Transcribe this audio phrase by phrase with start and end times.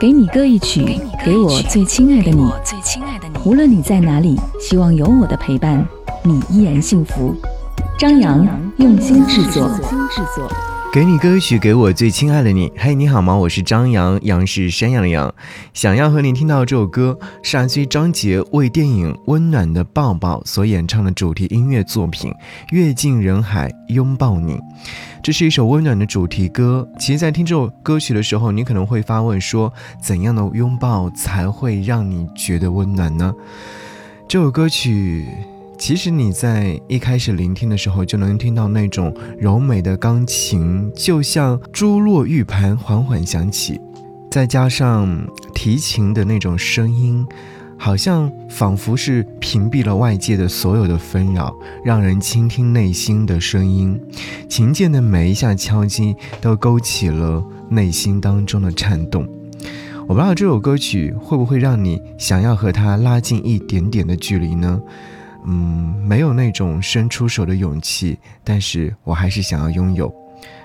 [0.00, 2.50] 给你歌一曲，给我最亲爱的你。
[3.44, 5.86] 无论你在哪里，希望有我的陪伴，
[6.22, 7.36] 你依然幸福。
[7.98, 9.70] 张扬用心制作。
[10.92, 12.72] 给你歌曲，给我最亲爱的你。
[12.76, 13.32] 嘿，你好吗？
[13.36, 15.32] 我是张扬，杨是山羊的羊。
[15.72, 22.32] 想要和你听到这首歌，是来自于张杰为电影《温暖的抱抱》所演唱的主题音乐作品
[22.72, 24.54] 《阅尽人海拥抱你》。
[25.22, 26.88] 这是一首温暖的主题歌。
[26.98, 29.72] 其实，在听这首歌曲的时候，你可能会发问说：
[30.02, 33.32] 怎样的拥抱才会让你觉得温暖呢？
[34.26, 35.24] 这首歌曲。
[35.80, 43.80] 其实你在一开始聆听的时候，就能听到那种柔美的钢琴，就像珠落玉盘缓缓响起，
[44.30, 47.26] 再加上提琴的那种声音，
[47.78, 53.98] 好像仿佛是屏蔽了外界的所有的纷扰，让人倾听内心的声音。
[54.50, 59.26] 琴键的每一下敲击，都勾起了内心当中的颤动。
[60.06, 64.78] 我不知道这首歌曲会不会让你想要和他拉近一点点的距离呢？
[65.46, 70.12] 嗯，没有那种伸出手的勇气，但是我还是想要拥有。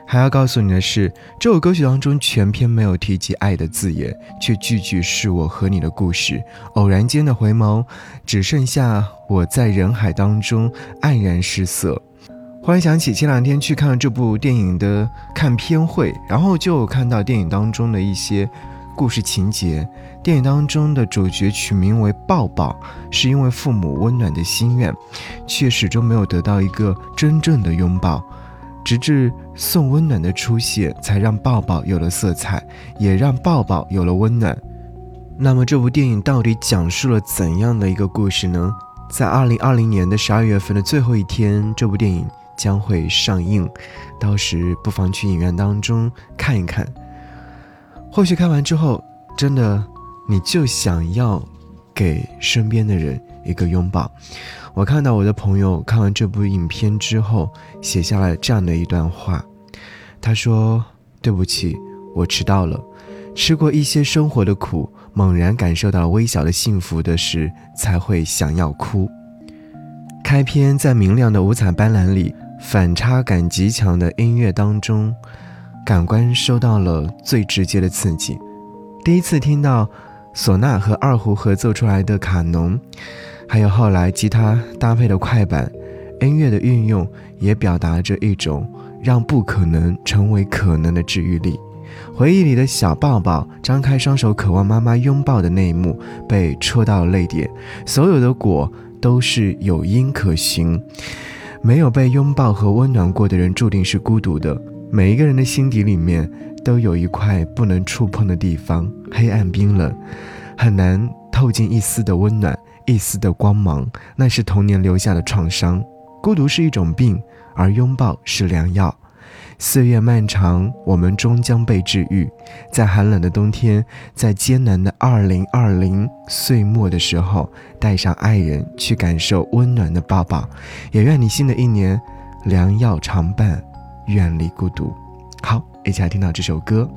[0.07, 6.43] 还要告诉你的是，这首歌曲当中全篇没有提及爱的字眼，却句句是我和你的故事。
[6.75, 7.83] 偶然间的回眸，
[8.25, 11.99] 只剩下我在人海当中黯然失色。
[12.61, 18.47] 忽然想起前两天去看了这部电影的看片会，然后就看到电影当中的一些。
[18.95, 19.87] 故事情节，
[20.23, 22.75] 电影当中的主角取名为抱抱，
[23.11, 24.93] 是因为父母温暖的心愿，
[25.45, 28.23] 却始终没有得到一个真正的拥抱，
[28.83, 32.65] 直至送温暖的出现，才让抱抱有了色彩，
[32.97, 34.57] 也让抱抱有了温暖。
[35.37, 38.73] 那么这部电影到底讲述了怎样的一个故事呢？
[39.09, 42.25] 在二零二零年的十二月份的最后一天，这部电影
[42.57, 43.69] 将会上映，
[44.19, 46.87] 到时不妨去影院当中看一看。
[48.15, 49.03] 或许看完之后，
[49.35, 49.83] 真的
[50.25, 51.43] 你就想要
[51.93, 54.09] 给身边的人一个拥抱。
[54.73, 57.51] 我看到我的朋友看完这部影片之后，
[57.81, 59.43] 写下了这样的一段话。
[60.21, 60.81] 他说
[61.21, 61.75] ：“对不起，
[62.15, 62.81] 我迟到了。
[63.35, 69.11] 吃过一些生活的苦，猛然感受到微小的幸福的时，才会想要哭。”
[70.23, 75.13] 开篇在明亮的五彩斑斓里，反差感极强的音乐当中。
[75.85, 78.35] 感官受到了最直接的刺激。
[79.03, 79.87] 第一次听到
[80.33, 82.77] 唢呐和二胡合奏出来的卡农，
[83.47, 85.71] 还有后来吉他搭配的快板，
[86.21, 87.07] 音乐的运用
[87.37, 88.67] 也表达着一种
[88.99, 91.55] 让不可能成为可能的治愈力。
[92.15, 95.97] 回忆里的小抱抱张开双手渴望妈妈拥抱的那一幕，
[96.27, 97.47] 被戳到了泪点。
[97.85, 98.69] 所有的果
[98.99, 100.81] 都是有因可循，
[101.61, 104.59] 没有被拥抱和温暖过的人，注定是孤独的。
[104.91, 106.29] 每一个人的心底里面
[106.63, 109.93] 都有一块不能触碰的地方，黑暗冰冷，
[110.57, 113.85] 很难透进一丝的温暖，一丝的光芒。
[114.15, 115.83] 那是童年留下的创伤。
[116.21, 117.21] 孤独是一种病，
[117.55, 118.95] 而拥抱是良药。
[119.57, 122.29] 岁月漫长，我们终将被治愈。
[122.71, 130.49] 在寒冷的冬天，在艰难的二零二零岁末的时候，带上爱人去感受温暖的抱抱。
[130.91, 131.99] 也愿你新的一年，
[132.45, 133.63] 良药常伴。
[134.07, 134.93] 远离孤独。
[135.43, 136.89] 好，一起来听到这首歌。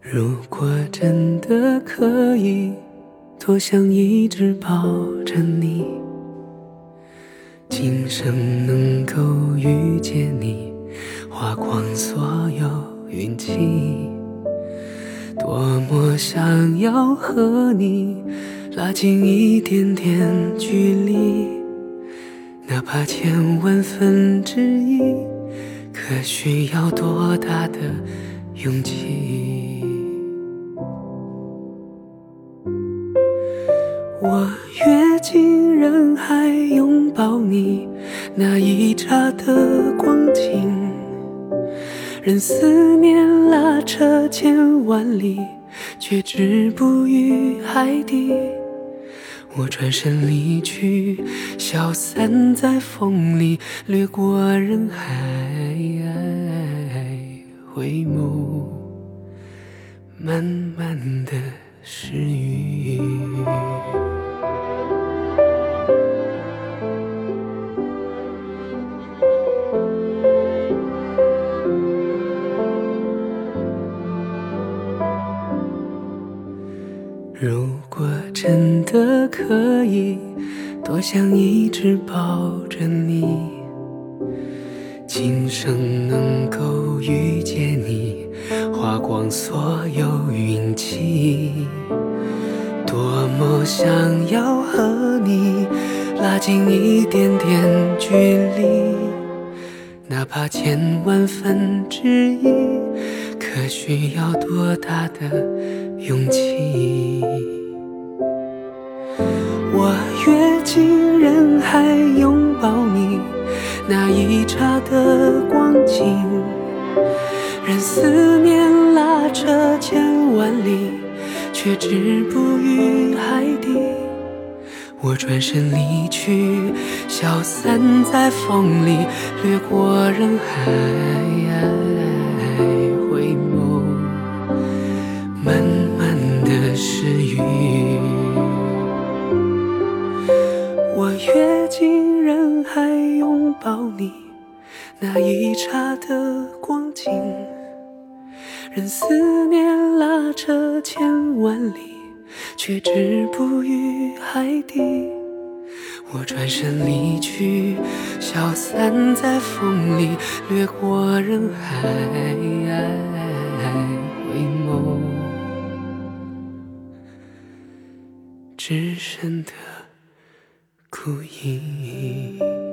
[0.00, 2.72] 如果真的可以，
[3.44, 4.68] 多想一直抱
[5.24, 5.84] 着你。
[7.76, 10.72] 今生能够遇见你，
[11.28, 12.70] 花光所有
[13.10, 14.08] 运气。
[15.40, 15.58] 多
[15.90, 18.22] 么想要和你
[18.76, 21.48] 拉近一点点距离，
[22.68, 25.00] 哪怕千万分之一，
[25.92, 27.80] 可需要多大的
[28.54, 29.82] 勇气？
[34.26, 37.86] 我跃进人海拥抱你，
[38.34, 40.90] 那一刹的光景，
[42.22, 45.38] 任思念拉扯千万里，
[45.98, 48.32] 却止步于海底。
[49.58, 51.22] 我转身离去，
[51.58, 55.04] 消散在风里，掠过人海，
[57.74, 58.70] 回眸，
[60.16, 61.32] 慢慢的
[61.82, 62.98] 失语。
[77.36, 80.16] 如果真的可以，
[80.84, 83.24] 多想一直抱着你，
[85.04, 88.28] 今生能够遇见你，
[88.72, 91.50] 花光所有运气。
[92.86, 93.84] 多么想
[94.30, 95.66] 要和你
[96.20, 98.14] 拉近一点点距
[98.56, 98.94] 离，
[100.06, 102.44] 哪怕千万分之一，
[103.40, 107.22] 可需要多大的勇气？
[109.72, 109.94] 我
[110.26, 111.82] 跃进人海
[112.18, 113.18] 拥抱你，
[113.88, 116.22] 那一刹的光景，
[117.66, 120.90] 任思念拉扯千万里。
[121.56, 123.78] 却止步于海底，
[125.00, 126.74] 我转身离去，
[127.08, 128.98] 消散在风里，
[129.42, 130.70] 掠过人海，
[143.04, 144.12] 拥抱你，
[145.00, 147.12] 那一刹的光景。
[148.72, 151.94] 任思念拉扯千万里，
[152.56, 155.08] 却止步于海底。
[156.12, 157.76] 我转身离去，
[158.20, 160.16] 消散在风里，
[160.50, 161.82] 掠过人海，
[164.28, 164.98] 回眸，
[168.56, 169.52] 只剩的
[170.90, 171.10] 孤
[171.42, 172.63] 影。